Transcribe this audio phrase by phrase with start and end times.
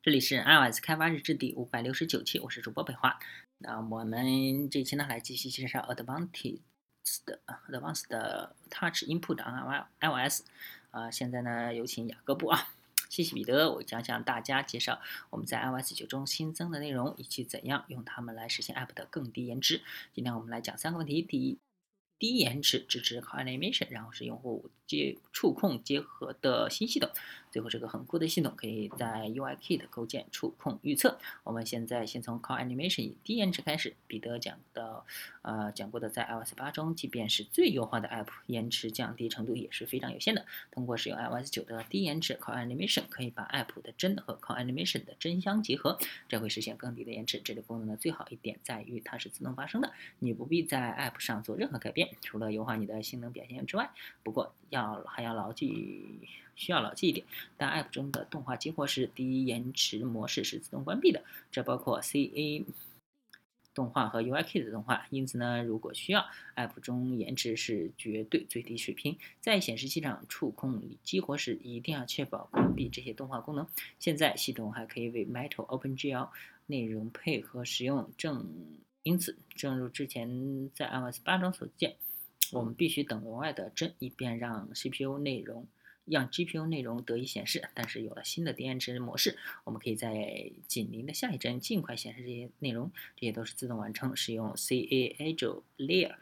[0.00, 3.18] 这里是 iOS 开发日志第五百六十九期，我是主播北华。
[3.58, 6.60] 那我们这期呢，来继续介绍 Advanced
[7.26, 10.42] 的 Advanced 的 Touch Input on iOS。
[10.92, 12.68] 啊，现在呢，有请雅各布啊，
[13.08, 15.00] 谢谢彼得，我将向大家介绍
[15.30, 19.82] 我们在 iOS 九中新增的内容，以及怎样用它们来实现 App 的更低延迟。
[20.14, 21.58] 今天我们来讲三个问题：第一，
[22.18, 27.10] 低延迟支持 Call Animation，然后是用户接触控结合的新系统。
[27.50, 31.18] 最后是个很酷的系统，可以在 UIKit 构建触控预测。
[31.44, 33.94] 我们现在先从 Call Animation 以低延迟开始。
[34.06, 35.02] 彼得讲的，
[35.40, 40.44] 呃，讲过的，在 iOS 八中，即便是最优化的 App，延迟降低程度也是非常有限的。
[40.70, 47.40] 通过使用 iOS 九的低延迟 Call Animation，可以把 App 的真和 Call Animation 的真相结合，这会实现更低的延迟。
[47.42, 53.90] 这个功能的最好一点在于它是自动发生的，你不必在 App 上做任何改变，除了优化你的性能表现之外。
[54.22, 56.20] 不过要还要牢记。
[56.58, 57.24] 需要牢记一点，
[57.56, 61.22] 当 App 中的动画激活时，低延迟模式是自动关闭的，
[61.52, 62.64] 这包括 CA
[63.72, 65.06] 动画和 UIK 的动画。
[65.10, 69.16] 因此呢，如果需要，App 中延迟是绝对最低水平。
[69.40, 73.64] 在显示器上触控激活时，一定要确保关闭这些动画功能。
[74.00, 76.30] 现在系统还可以为 Metal OpenGL
[76.66, 78.44] 内容配合使用，正
[79.08, 81.96] 因此，正如之前在 iOS 八中所见，
[82.52, 85.66] 我们必须等额外的帧，以便让 CPU 内容。
[86.10, 96.14] 让 GPU 内容得以显示，但是有了新的低延迟模式，我们可以在紧邻的下一帧尽快显示这些内容，这些都是自动完成，使用 CA Agile Layer。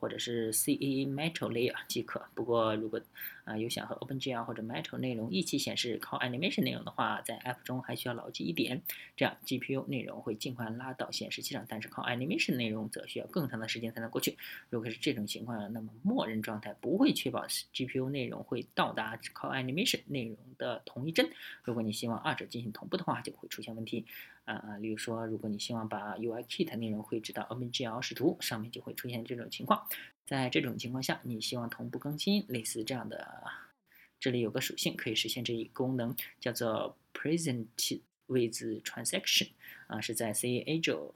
[0.00, 2.22] 或者是 C A Metal Layer 即可。
[2.34, 3.00] 不过，如果
[3.44, 8.82] 啊有想和 OpenGL 或者 Metal 内容一起显示 Call Animation 内容的话，在 App 中还需要牢记一点，
[9.16, 14.36] 这样 GPU 内容会尽快拉到显示器上，但是 Call Animation 内容则需要更长的时间才能过去。
[14.68, 21.28] 如果是这种情况，那么默认状态不会确保 GPU 内容会到达 Call Animation 内容的同一帧。
[21.64, 24.04] 如果你希望二者进行同步的话，就会出现问题。
[24.50, 29.86] 啊啊，例如说，如果你希望把 UIKit 内容绘制到 OpenGL 视图上面，就会出现这种情况。
[30.26, 33.44] 在这种情况下，你希望同步更新，类似这样的，
[34.18, 37.68] 这里有个属性可以实现这一功能，叫做 Present
[38.26, 39.50] with Transaction，
[39.86, 41.14] 啊，是在 C A G O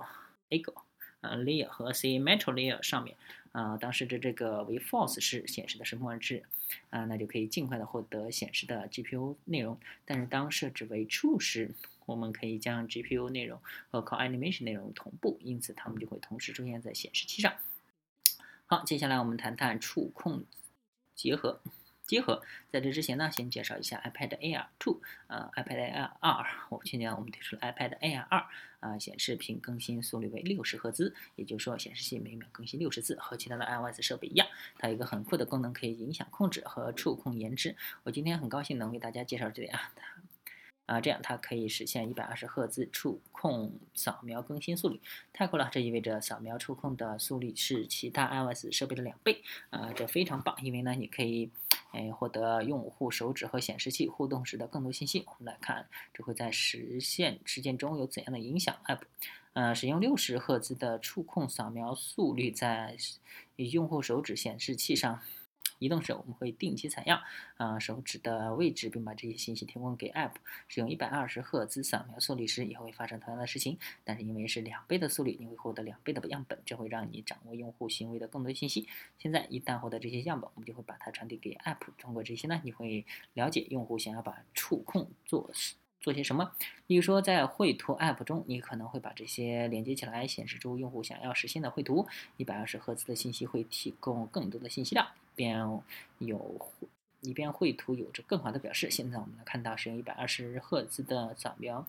[0.51, 0.85] A G O
[1.21, 3.17] 啊 Layer 和 C Metal Layer 上面。
[3.51, 6.43] 啊，当时的这个为 false 时显示的是默认值，
[6.91, 9.79] 啊，那就可以尽快的获得显示的 GPU 内容。
[10.05, 11.71] 但是当设置为 true 时，
[12.07, 13.61] 我们可以将 GPU 内容
[13.91, 17.53] 和 Call Animation 内容同步，因此它们就会同时出现在显示器上。
[18.67, 20.45] 好，接下来我们谈谈触控
[21.15, 21.61] 结合。
[22.07, 28.45] 结合，在这之前呢，先介绍一下 iPad Air 2，呃，iPad Air 2，我去年我们推出了 iPad Air 2，
[28.81, 34.47] 啊，显示屏更新速率为六十赫兹，也就是说显示器每秒更新六十次，和其他的 iOS 设备一样。
[34.79, 37.75] 它有一个很酷的功能，可以影响控制和触控延迟。
[38.03, 39.91] 我今天很高兴能为大家介绍这点啊。
[40.87, 45.01] 啊，这样它可以实现一百二十赫兹触控扫描更新速率，
[45.33, 45.69] 太酷了！
[45.73, 50.55] 这意味着扫描触控的速率是其他 iOS 设备的两倍啊，这非常棒！
[50.63, 51.51] 因为呢，你可以
[51.93, 55.25] 哎获得用户手指和显示器互动时的更多信息。
[55.27, 59.01] 我们来看，这会在实现实践中有怎样的影响？App，
[59.55, 62.97] 呃，使用六十赫兹的触控扫描速率在
[63.57, 65.21] 用户手指显示器上。
[65.85, 67.21] 移动时，我们会定期采样
[67.59, 70.33] 啊手指的位置，并把这些信息提供给 App。
[70.67, 73.79] 使用一百二十赫兹扫描速率时，也会发生同样的事情。
[74.03, 78.89] 但是因为是两倍的速率，你会获得两倍的样本，这会让你掌握用户行为的更多信息。
[79.19, 81.81] 现在一旦获得这些样本，我们就会把它传递给 App。
[81.99, 85.51] 通过这些呢，你会了解用户想要把触控做
[86.01, 86.53] 做些什么。
[86.87, 92.07] 比如说，在绘图 App 中，你可能会把这些连接起来，显示出用户想要实现的绘图。
[92.37, 95.09] 一百二十赫兹的信息会提供更多的信息量。
[95.35, 95.81] 边
[96.19, 96.61] 有
[97.21, 98.91] 一边绘图有着更好的表示。
[98.91, 101.87] 现在我们来看到使用一百二十赫兹的扫描，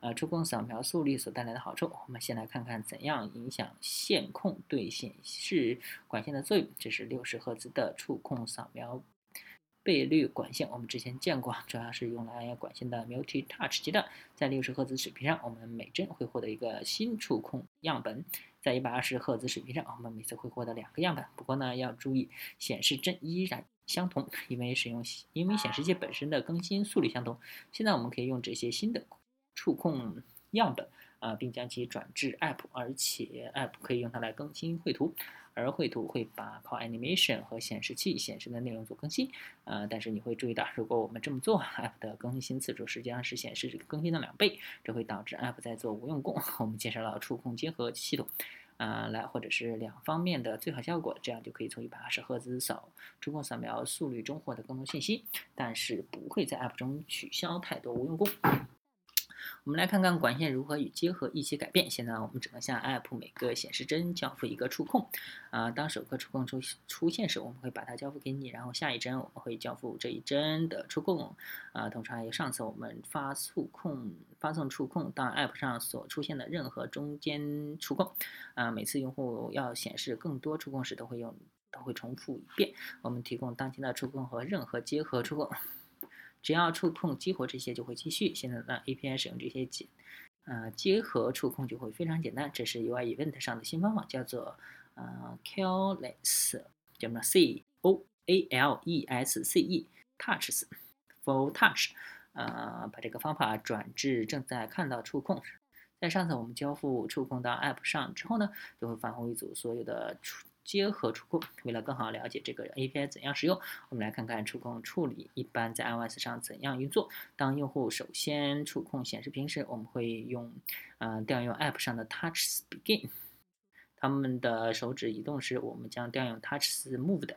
[0.00, 1.90] 呃，触控扫描速率所带来的好处。
[2.06, 6.66] 我们先来看看怎样影响线控对显示管线的作用。
[6.78, 9.02] 这是六十赫兹的触控扫描
[9.86, 14.04] 倍率管线，我们之前见过，主要是用来管线的 Multi Touch 阶段。
[14.34, 18.24] 在六十赫兹水平上，我们每帧会获得一个新触控样本。
[18.60, 21.24] 在一百二十赫兹水平上，我们每次会获得两个样本。
[21.36, 22.28] 不过呢，要注意
[22.58, 27.38] 显示帧依然相同，因为使用因为显示器本身的更新速率相同。
[27.70, 29.04] 现在我们可以用这些新的
[29.54, 35.14] 触控样本啊，并将其转至 App，而且 App 可以用它来更新绘图，
[35.54, 39.30] 而绘图会把 Call Animation 和显示器显示的内容做更新。
[39.64, 46.40] 呃，但是你会注意到，如果我们这么做，App 的更新次数实际上是显示更新的两倍，这会导致 App 在做无用功。
[46.58, 48.26] 我们介绍了触控结合系统。
[48.76, 52.86] 啊，来或者是两方面的最好效果，这样就可以从一百二十赫兹扫
[53.22, 55.24] 触控扫描速率中获得更多信息，
[55.54, 58.28] 但是不会在 App 中取消太多无用功。
[59.64, 61.90] 我们来看看管线如何与结合一起改变。
[61.90, 65.08] 现在我们只能向 App 每个显示帧交付一个触控。
[65.50, 71.34] 啊，当首个触控出出现时，我们会把它交付给你，然后下一帧我们会交付这一帧的触控。
[71.72, 78.12] 啊，同时还有上次我们发触控发送触控到 App 上所出现的任何中间触控。
[78.54, 81.34] 啊，每次用户要显示更多触控时，都会用
[81.70, 82.72] 都会重复一遍。
[83.02, 85.50] 我们提供当前的触控和任何结合触控。
[86.46, 88.32] 只要触控激活这些就会继续。
[88.32, 89.88] 现在呢，API 使用这些结，
[90.44, 92.48] 呃，结合触控就会非常简单。
[92.54, 94.56] 这是 UI Event 上的新方法，叫做
[94.94, 96.62] 呃 Careless，
[96.98, 99.88] 叫什么 C O A L E S C E
[100.20, 100.62] Touches
[101.24, 101.90] for Touch。
[102.34, 105.42] 呃，把这个方法转至正在看到触控。
[105.98, 108.48] 在上次我们交付触控到 App 上之后呢，
[108.80, 110.46] 就会返回一组所有的触。
[110.66, 113.58] 结合触控，为了更好了解这个 API 怎样使用，
[113.88, 117.08] 我们来看看触控处理一般在 iOS 上怎样运作。
[117.36, 120.52] 当用户首先触控显示屏时，我们会用，
[120.98, 123.08] 呃，调用 App 上的 Touch Begin。
[123.98, 127.36] 他们的手指移动时，我们将调用 TouchMove 的。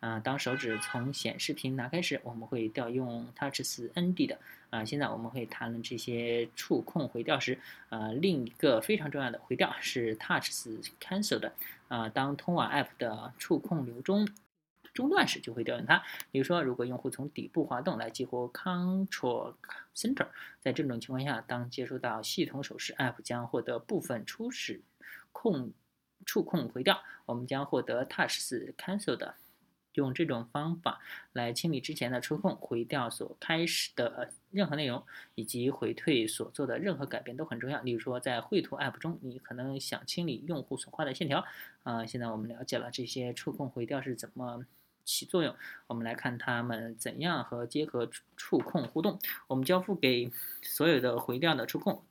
[0.00, 3.60] 啊，当手指从显示屏拿开时，我们会调用 Touch
[3.94, 4.38] End 的。
[4.70, 7.58] 啊，现在我们会谈论这些触控回调时，
[7.88, 10.50] 呃，另一个非常重要的回调是 Touch
[11.00, 11.52] Cancel 的。
[11.88, 14.28] 啊，当通往 App 的触控流中
[14.94, 16.02] 中断时，就会调用它。
[16.30, 19.54] 比如说，如果用户从底部滑动来激活 Control
[19.94, 20.28] Center，
[20.60, 24.80] 在这种情况下，当接收到系统手势，App 将获得部分初始
[25.32, 25.72] 控
[26.24, 28.38] 触控回调，我们将获得 Touch
[28.78, 29.34] Cancel 的。
[30.00, 30.98] 用这种方法
[31.34, 35.04] 来清理之前的触控回调所开始的任何内容，
[35.34, 37.82] 以及回退所做的任何改变都很重要。
[37.82, 41.44] 例如说，在绘图 App 中，你可能想清理用户所画的线条。
[41.82, 44.64] 啊，现在我们了解了这些触控回调是怎么
[45.04, 45.54] 起作用。
[45.86, 49.18] 我们来看它们怎样和结合触控互动。
[49.48, 50.30] 我们交付给
[50.62, 52.02] 所有的回调的触控，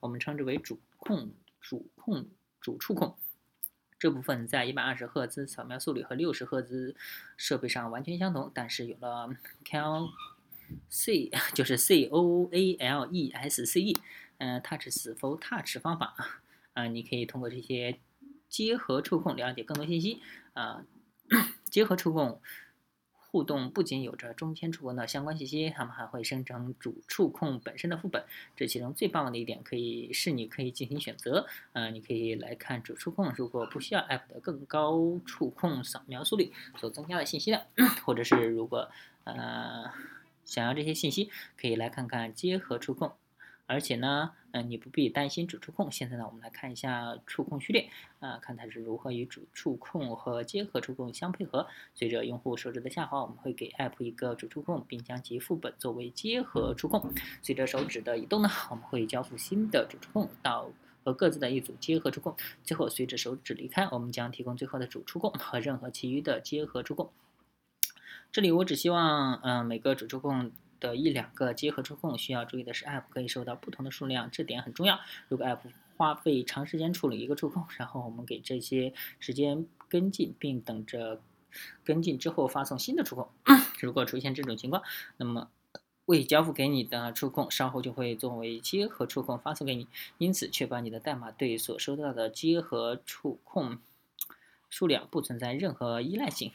[0.00, 1.30] 我们称之为主控、
[1.60, 2.26] 主控、
[2.60, 3.14] 主触控。
[3.98, 6.94] 这部分在一百二十赫兹扫描速率和六十赫兹
[7.36, 9.30] 设备上完全相同，但是有了
[9.64, 10.10] Cal
[10.90, 13.96] C 就是 C O A L E S C E，
[14.38, 14.88] 嗯，Touch
[15.18, 16.40] for Touch 方法啊，
[16.74, 17.98] 啊，你可以通过这些
[18.48, 20.20] 结合触控了解更多信息
[20.52, 20.84] 啊，
[21.70, 22.40] 结合触控。
[23.36, 28.24] 互动不仅有着中间触控的相关信息，他们还会生成主触控本身的副本。
[28.56, 37.62] 这其中最棒的一点可以是你可以进行选择，呃，你可以来看主触控如果不需要 App 的更高触控扫描速率所增加的信息量，
[38.06, 38.88] 或者是如果
[39.24, 39.84] 呃
[40.46, 41.30] 想要这些信息，
[41.60, 43.12] 可以来看看结合触控。
[43.66, 45.90] 而且呢，嗯，你不必担心主触控。
[45.90, 47.90] 现在呢，我们来看一下触控序列，
[48.20, 51.66] 啊，看它是如何与主触控和结合触控相配合。
[51.92, 57.12] 随着用户手指的下滑，我们会给 App 一个主触控，并将其副本作为结合触控。
[57.42, 60.70] 随着手指的移动呢，我们会交付新的主触控到
[61.04, 62.36] 和各自的一组结合触控。
[62.62, 67.10] 最后，随着手指离开，我们将提供最后的主触控和任何其余的结合触控。
[68.30, 70.52] 这里我只希望，嗯，每个主触控。
[70.80, 74.98] 的一两个结合触控需要注意的是，App 可以收到不同的数量，这点很重要。
[75.28, 75.60] 如果 App
[75.96, 81.20] 花费长时间处理一个触控，然后我们给这些时间跟进，并等着
[81.84, 83.28] 跟进之后发送新的触控。
[83.80, 84.82] 如果出现这种情况，
[85.16, 85.50] 那么
[86.04, 89.88] 未交付给你的触控稍后就会作为结合触控发送给你。
[90.18, 93.78] 因此，确保你的代码对所收到的结合触控
[94.68, 96.52] 数量不存在任何依赖性。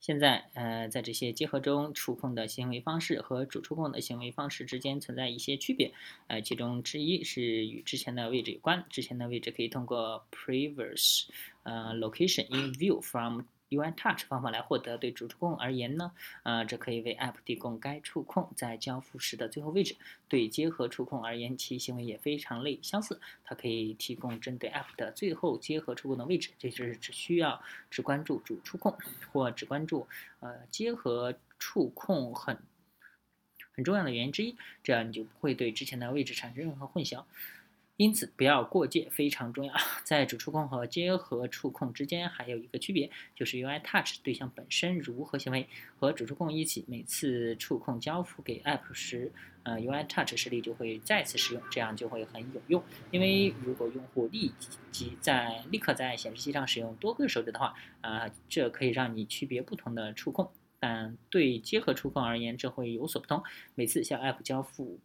[0.00, 5.92] 现在，呃，在这些结合中，触控的行为方式和主触控的行为方式之间存在一些区别，
[6.26, 8.84] 呃，其中之一是与之前的位置有关。
[8.88, 11.26] 之前的位置可以通过 previous，
[11.64, 13.42] 呃，location in view from。
[13.70, 14.98] UI Touch 方法来获得。
[14.98, 16.12] 对主触控而言呢，
[16.42, 19.96] 呃，这可以为 App 提供该触控在交付时的最后位置。
[20.28, 23.20] 对结合触控而言，其行为也非常类相似。
[23.44, 26.50] 它可以提供针对 App 的最后结合触控的位置。
[26.58, 28.96] 这就是只需要只关注主触控
[29.32, 30.06] 或只关注
[30.40, 32.58] 呃结合触控很
[33.72, 34.56] 很重要的原因之一。
[34.82, 37.24] 这样你就不会对之前的位置产生任何混淆。
[38.00, 39.74] 因此，不要过界非常重要。
[40.04, 46.82] 在主触控和结合触控之间还有一个区别，就是 UI Touch 对象本身如何行为和主触控一起。
[46.88, 49.30] 每次触控交付给 App 时，
[49.64, 52.82] 呃，UI Touch 实例就会再次使用，这样就会很有用。
[53.10, 54.50] 因为如果用户立
[54.90, 60.50] 即在立刻在显示器上使用多个手指的话，啊，这可以让你区别不同的触控。
[60.78, 63.42] 但对结合触控而言，这会有所不同。
[63.74, 64.98] 每次向 App 交付。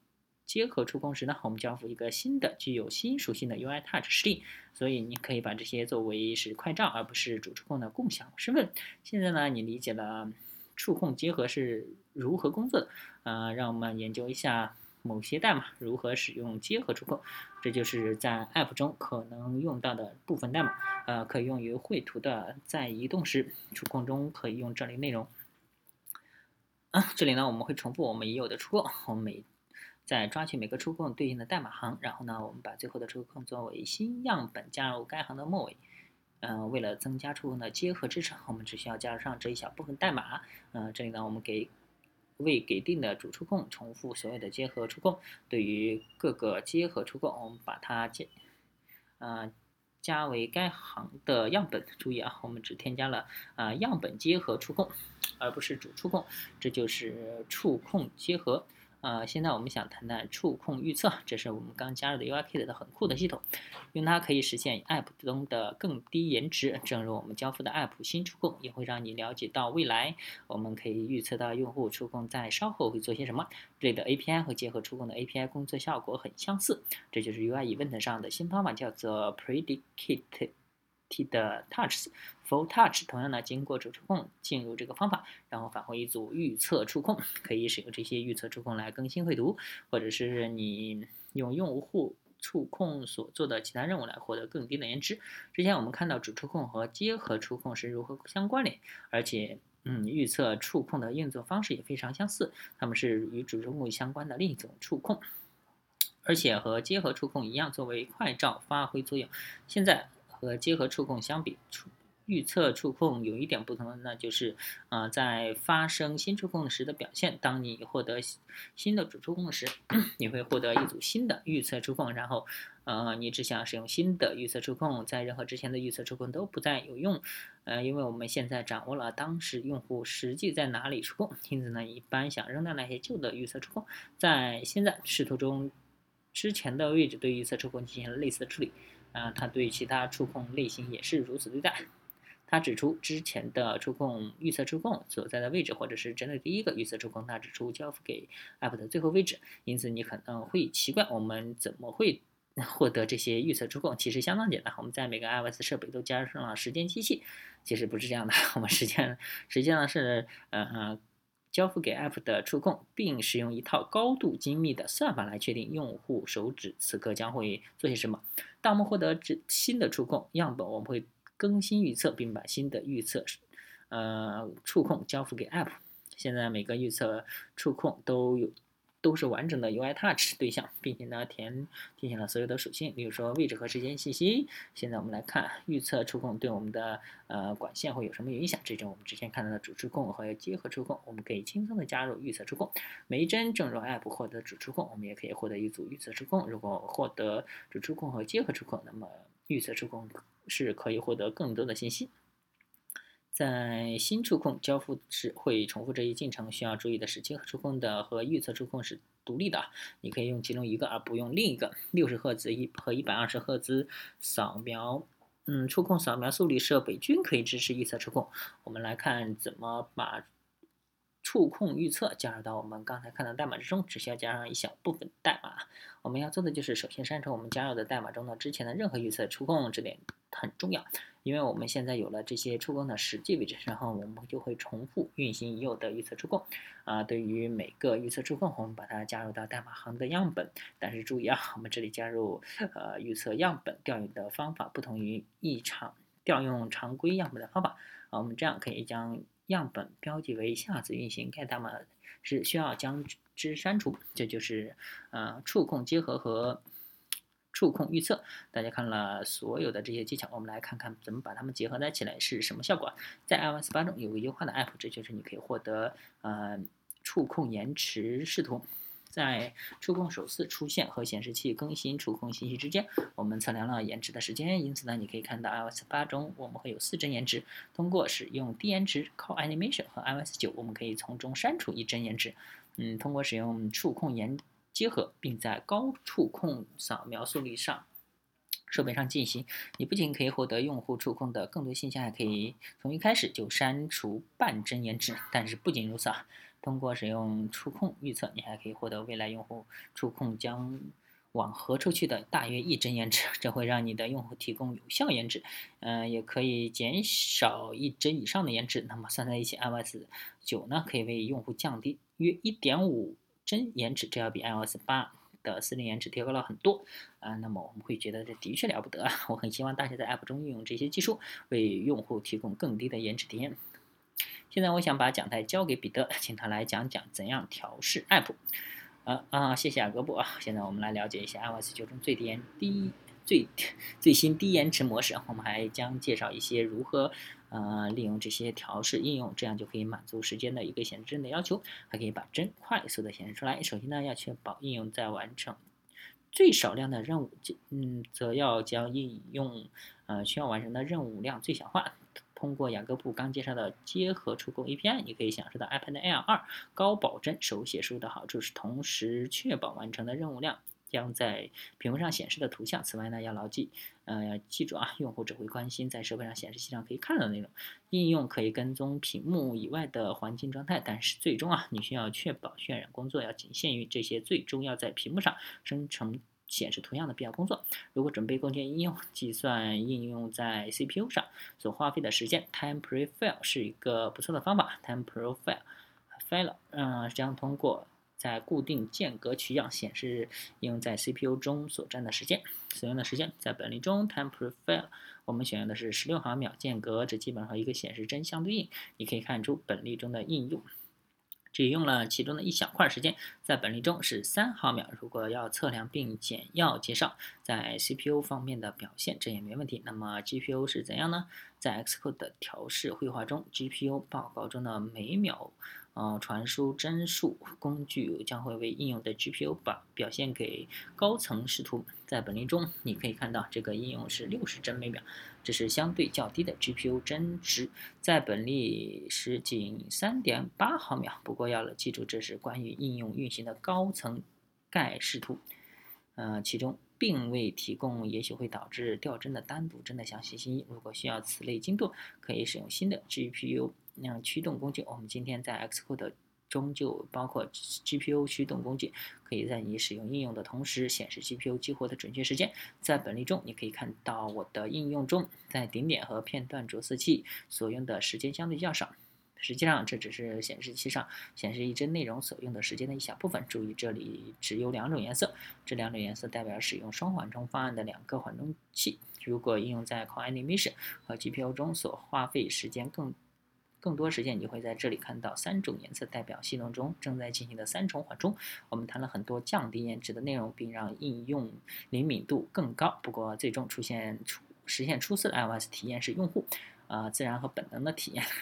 [0.45, 8.69] 结合触控时呢，我们交付一个新的具有新属性的 UI Touch 实例，所以你可以把这些作为是快照，而不是主触控的共享身份。
[9.03, 10.31] 现在呢，你理解了
[10.75, 12.87] 触控结合是如何工作的，
[13.23, 17.19] 呃，让我们研究一下某些代码如何使用结合触控，
[17.63, 20.73] 这就是在 App 中可能用到的部分代码。
[21.07, 25.27] 呃，可以用于绘图的在移动时触控中可以用这类内容。
[26.89, 29.43] 啊，这里呢我们会重复我们已有的触控，我们每
[30.05, 35.75] 再抓取每个触控对应的代码行，然后呢我们把最后的触控作为新样本加入该行的末尾。
[36.41, 40.41] 嗯，为了增加触控的结合支持，我们只需要加上这一小部分代码。
[40.74, 41.69] 嗯，这里呢我们给。
[42.39, 45.17] 为给定的主触控重复所有的结合触控。
[45.47, 48.25] 对于各个结合触控，我们把它加，
[49.19, 49.50] 呃，
[50.01, 51.85] 加为该行的样本。
[51.97, 54.91] 注意啊，我们只添加了啊样本结合触控，
[55.38, 56.25] 而不是主触控。
[56.59, 58.65] 这就是触控结合。
[59.05, 63.39] 呃，现在我们想谈谈触控预测，这是我们刚加入的 UIKit 的很酷的系统，
[63.93, 66.81] 用它可以实现 App 中的更低延迟。
[66.83, 70.15] 正如我们交付的 App 新触控，也会让你了解到未来，
[70.47, 73.47] 我们可以预测到用户触控在稍后会做些什么。
[73.79, 80.50] 这里的 API 和结合触控的 API 工作效果很相似，这就是 UI Event 上的新方法，叫做 Predicate。
[81.07, 82.07] T 的 Touch
[82.47, 89.57] for Touch，同样呢，经过主触控进入这个方法，然后返回一组预测触控，可以使用这些预测触控来更新绘图，
[89.89, 95.19] 或者是你用用户触控所做的其他任务来获得更低的延迟。
[95.53, 98.77] 之前我们看到主触控和结合触控是如何相关联，
[99.09, 105.19] 而且嗯，预测触控的运作方式也非常相似，它们是与主触控相关的另一种触控，
[106.24, 109.29] 而且和结合触控一样，作为快照发挥作用。
[109.67, 110.09] 现在。
[110.39, 111.89] 和结合触控相比，触
[112.27, 114.56] 预测触控有一点不同的，那就是，
[114.89, 117.38] 呃，在发生新触控时的表现。
[117.39, 118.20] 当你获得
[118.75, 119.68] 新的主触控时，
[120.18, 122.48] 你会获得一组新的预测触控，然后，
[122.86, 127.22] 呃，你只想使用新的预测触控，在任何之前的预测触控都不再有用。
[127.63, 133.86] 呃，因为我们现在掌握了当时用户实际在哪里触控，因此呢，一般想扔掉那些旧的预测触控，
[134.18, 135.70] 在现在视图中
[136.34, 138.72] 之前的位置对预测触控进行了类似的处理。
[139.15, 141.84] 啊，他对其他触控类型也是如此对待。
[142.48, 148.27] 他指出，之前的触控预测触控所在的位置，或者是针对第一个预测触控，他指出交付给
[148.60, 149.39] App 的最后位置。
[149.63, 152.22] 因此，你可能会奇怪，我们怎么会
[152.75, 153.98] 获得这些预测触控？
[153.98, 157.24] 其实相当简单，我们在每个 iOS 设备都加上了时间机器。
[157.63, 159.17] 其实不是这样的，我们实际上
[159.48, 161.00] 实际上是，呃。
[161.55, 168.21] 交付给 App 的触控，并使用一套高度精密的算法来确定用户手指此刻将会做些什么。
[168.59, 171.05] 当我们获得这新的触控样本，我们会
[171.38, 173.24] 更新预测，并把新的预测
[173.88, 175.69] 呃触控交付给 App。
[176.17, 177.24] 现在每个预测
[177.55, 178.50] 触控都有。
[179.05, 184.47] 都是完整的 UI Touch 对象，并且呢填填写了所有的属性，比如说位置和时间信息。
[184.74, 188.59] 现在我们来看预测触控对我们的呃管线会有什么影响？
[188.63, 192.71] 这种我们之前看到的主触控和结合触控，我们可以轻松的加入预测触控。
[193.05, 196.50] 每一帧正如 App 获得主触控，我们也可以获得一组预测触控。
[196.50, 199.07] 如果获得主触控和结合触控，那么
[199.45, 200.09] 预测触控
[200.47, 202.09] 是可以获得更多的信息。
[203.36, 206.50] 在新触控交付时会重复这一进程。
[206.50, 209.65] 需要注意的是，结合触控的和预测触控是独立的，
[210.00, 211.75] 你可以用其中一个而不用另一个。
[211.92, 213.89] 六十赫兹一和一百二十赫兹
[214.22, 215.06] 扫描，
[215.48, 218.25] 嗯，触控扫描速率设备均可以支持预测触控。
[218.63, 220.25] 我们来看怎么把
[221.36, 225.56] 触控预测加入到我们刚才看的代码之中，只需要加上一小部分代码。
[226.01, 229.98] 我们要做的就是首先删除我们加入的代码中的之前的任何预测触控，这点
[230.32, 230.86] 很重要。
[231.24, 236.42] 因为我们现在有了这些触控的实际位置，然后我们就会重复运行已有的预测触控。
[236.86, 240.50] 啊，对于每个预测触控，我们把它加入到代码行的样本。
[240.80, 242.42] 但是注意啊，我们这里加入
[242.75, 247.75] 呃预测样本调用的方法不同于异常调用常规样本的方法。
[248.10, 251.71] 啊，我们这样可以将样本标记为下次运行该代码
[252.21, 253.97] 是需要将之删除。
[254.13, 254.75] 这就是
[255.09, 256.61] 呃触控结合和。
[257.57, 258.21] 触控预测，
[258.51, 262.93] 大家看了所有的这些技巧，我们来看看怎么把它们结合在起来是什么效果。
[263.25, 266.59] 在 iOS 八中有个优化的 App，这就是你可以获得呃
[267.01, 268.61] 触控延迟视图。
[269.15, 274.62] 在触控首次出现和显示器更新触控信息之间，我们测量了延迟的时间。
[274.62, 277.41] 因此呢，你可以看到 iOS 八中我们会有四帧延迟。
[277.74, 282.34] 通过使用低延迟 Call Animation 和 iOS 九，我们可以从中删除一帧延迟。
[282.75, 284.38] 嗯，通过使用触控延
[284.74, 287.86] 结合，并在高触控扫描速率上
[288.67, 289.45] 设备上进行，
[289.77, 295.15] 你不仅可以获得用户触控的更多信息，还可以从一开始就删除半帧延迟。
[295.31, 296.27] 但是不仅如此啊，
[296.62, 300.79] 通过使用触控预测，你还可以获得未来用户触控将
[301.31, 305.43] 往合出去的大约一帧延迟，这会让你的用户提供有效延迟。
[305.79, 308.81] 嗯，也可以减少一帧以上的延迟。
[308.89, 309.98] 那么算在一起，iOS
[310.43, 313.15] 九呢，可以为用户降低约一点五。
[313.45, 315.13] 真延迟，这要比 iOS 八
[315.45, 316.83] 的私零延迟提高了很多
[317.21, 317.35] 啊。
[317.35, 319.11] 那么我们会觉得这的确了不得啊！
[319.29, 323.55] 我很希望大家在 App 中运用这些技术，为用户提供更低的延迟体验。
[324.49, 328.33] 现在我想把讲台交给彼得，请他来讲讲怎样调试 App。
[329.03, 330.25] 啊啊，谢谢雅各布啊！
[330.39, 332.91] 现在我们来了解一下 iOS 九中最低延低
[333.25, 333.48] 最
[334.00, 335.15] 最新低延迟模式。
[335.27, 337.12] 我们还将介绍一些如何
[337.50, 343.62] 呃利用这些调试应用，这样就可以满足时间的一个显示帧的要求，还可以把帧快速的显示出来。
[343.63, 345.55] 首先呢，要确保应用在完成
[346.32, 347.32] 最少量的任务，
[347.70, 349.67] 嗯，则要将应用
[350.05, 351.94] 呃需要完成的任务量最小化。
[352.36, 356.41] 通过雅各布刚介绍的结合触控 API，你可以享受到 iPad Air 2
[356.74, 360.60] 高保真手写输入的好处是同时确保完成的任务量
[360.95, 362.81] 将在屏幕上显示的图像。
[362.83, 363.69] 此外呢，要牢记，
[364.05, 367.49] 呃，要记住啊，用户只会关心在设备上显示器上可以看到的内容。
[367.89, 376.19] 应用可以跟踪屏幕以外的环境状态，但是最终啊，你需要确保渲染工作要仅限于这些最终要在屏幕上生成。
[376.47, 377.65] 显示图像的必要工作。
[377.93, 381.25] 如果准备构建应用，计算应用在 CPU 上
[381.57, 384.79] 所花费的时间，Time Profile 是一个不错的方法。
[384.83, 387.87] Time Profile，File，嗯，将通过
[388.25, 390.27] 在固定间隔取样显示
[390.60, 392.41] 应用在 CPU 中所占的时间、
[392.74, 393.32] 所用的时间。
[393.38, 394.86] 在本例中，Time Profile
[395.25, 398.67] 我们选用的是十六毫秒间隔，这基本上和一个显示帧相对应。
[398.98, 400.60] 你可以看出本例中的应用。
[401.53, 404.89] 只用了其中的一小块时间，在本例中是三毫秒。
[405.00, 409.84] 如果要测量并简要介绍在 CPU 方面的表现，这也没问题。
[409.86, 411.27] 那么 GPU 是怎样呢？
[411.60, 415.51] 在 Xcode 的调试绘画中，GPU 报告中的每秒。
[415.95, 421.85] 呃，传输帧数工具将会为应用的 GPU 把表现给高层视图。
[422.05, 425.01] 在本例中，你可以看到这个应用是六十帧每秒，
[425.41, 427.69] 这是相对较低的 GPU 帧值。
[428.01, 431.21] 在本例是仅三点八毫秒。
[431.23, 434.21] 不过要记住，这是关于应用运行的高层
[434.69, 435.39] 盖视图，
[436.15, 440.65] 呃，其中并未提供也许会导致掉帧的单独帧的详细信息。
[440.67, 443.71] 如果需要此类精度，可以使用新的 GPU。
[443.95, 446.13] 那驱动工具，我们今天在 Xcode
[446.47, 452.53] 中就包括 GPU 驱动工具，可以在你使用应用的同时显示 GPU 激活的准确时间。
[452.79, 458.93] 在本例中，你可以看到我的应用中，在顶点和片段着色器所用的时间相对较少。
[459.38, 463.43] 实际上，这只是显示器上显示一帧内容所用的时间的一小部分。
[463.49, 465.34] 注意，这里只有两种颜色，
[465.65, 468.99] 这两种颜色代表使用双缓冲方案的两个缓冲器。
[469.23, 473.13] 如果应用在 Core Animation 和 GPU 中所花费时间更。
[473.86, 478.36] 更多时间，你会在这里看到三种颜色，代表系统中正在进行的三重缓冲。
[478.69, 481.52] 我们谈了很多降低延迟的内容，并让应用
[481.91, 483.00] 灵敏度更高。
[483.04, 486.43] 不过，最终出现出实现出色的 iOS 体验是用户，
[486.88, 488.26] 呃，自然和本能的体验。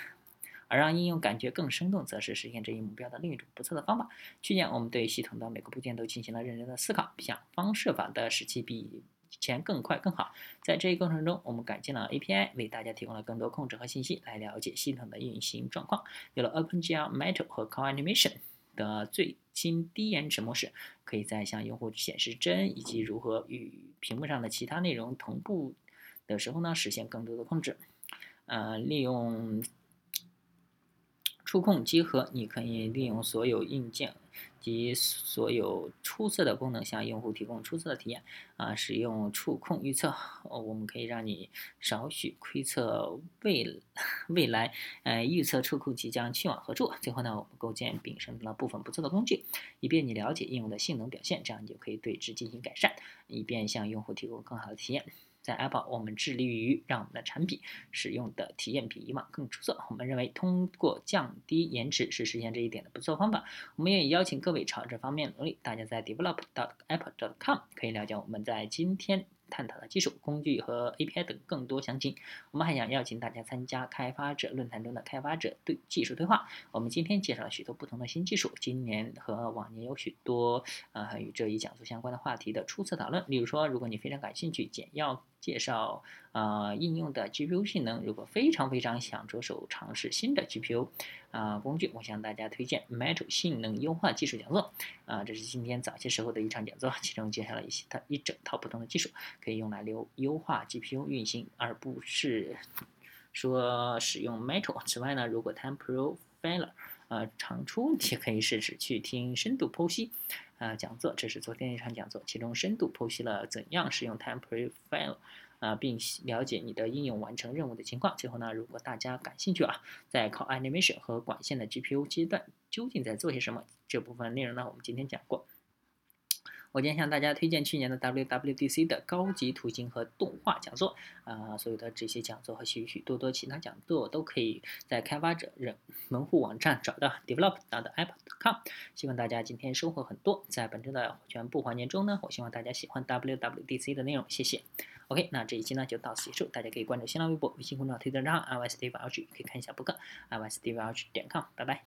[0.69, 4.07] 而让应用感觉更生动，则是实现这一目标的另一种不错的方法。
[4.41, 9.03] 去年，我们对系统的每个部件都进行了认真的思考，想方设法的使其比。
[9.39, 16.03] 前更快更好，在这一过程中，我们改进了 API，为大家提供了更多控制和信息，来了解系统的运行状况。
[16.33, 18.33] 有了 OpenGL Metal 和 Core Animation
[18.75, 20.71] 的最新低延迟模式，
[21.03, 25.73] 可以在向用户显示帧以及如何与屏幕上的其他内容同步
[26.25, 27.77] 的时候呢，实现更多的控制。
[28.45, 29.63] 呃，利用
[31.45, 34.15] 触控结合，你可以利用所有硬件。
[34.63, 38.23] 及所有出色的功能，向用户提供出色的体验。
[38.55, 41.49] 啊，使用触控预测，我们可以让你
[41.79, 43.81] 少许窥测未
[44.29, 44.73] 未来，
[45.03, 46.91] 呃，预测触控即将去往何处。
[47.01, 49.43] 最后呢，我们构建并生成了部分不错的工具，
[49.81, 52.95] 以便你了解应用的性能表现，这样你就可以对之进行改善，
[53.27, 55.03] 以便向用户提供更好的体验。
[55.43, 57.59] 在 Apple，我们致力于让我们的产品
[57.91, 59.77] 使用的体验比以往更出色。
[59.89, 63.43] 我们认为，通过降低延迟是实现这一点的不错方法。
[63.75, 65.59] 我们愿意邀请各位朝这方面努力。
[65.61, 69.25] 大家在 develop.apple.com 可以了解我们在今天。
[69.49, 72.15] 探讨的技术、工具和 API 等更多详情。
[72.49, 76.47] 我们还想邀请大家参加开发者论坛中的开发者对技术对话。
[76.71, 78.51] 我们今天介绍了许多不同的新技术。
[78.59, 83.23] 今年和往年有许多呃与这一讲座相关的话题的初次讨论。
[83.27, 85.23] 例如说，如果你非常感兴趣，简要。
[85.43, 86.01] 介绍
[86.31, 88.01] 啊应用的 GPU 性能。
[88.05, 90.87] 如果非常非常想着手尝试新的 GPU
[91.31, 94.73] 啊工具，我向大家推荐 Metal 性能优化技术讲座
[95.05, 99.09] 啊，这是今天早些时候的一场讲座，其中介绍了一些它一整套不同的技术，
[99.43, 102.55] 可以用来优优化 GPU 运行，而不是
[103.33, 104.81] 说使用 Metal。
[104.85, 106.69] 此外呢，如果 Time Profile
[107.09, 110.09] 呃常出问题，可以试试去听深度剖析。
[110.57, 115.17] 啊，讲座，这是昨天一场讲座，其中深度剖析了怎样使用 Time Profile，
[115.59, 118.15] 啊，并了解你的应用完成任务的情况。
[118.17, 125.45] 最后呢，如果大家感兴趣啊，在考 animation 和管线的 GPU 阶段究竟在做些什么，这部分内容呢，我们今天讲过。
[126.73, 135.77] 我今天向大家推荐去年的 WWDC 的高级图形和动画讲座啊，所有的这些讲座和许许多多其他讲座都可以在开发者人
[136.09, 138.55] 门户网站找到 develop.apple.com。
[138.95, 140.43] 希望大家今天收获很多。
[140.49, 144.63] 在本周的全部环节中呢，我希望大家喜欢 WWDC 的内容，谢谢。
[145.09, 149.95] OK，那这一期呢就到此结束，大家可以关注新浪微博、微信公众号、推特账号 iOS Dave 可以看一下博客
[150.31, 151.81] iOS Dave 点 com，拜拜。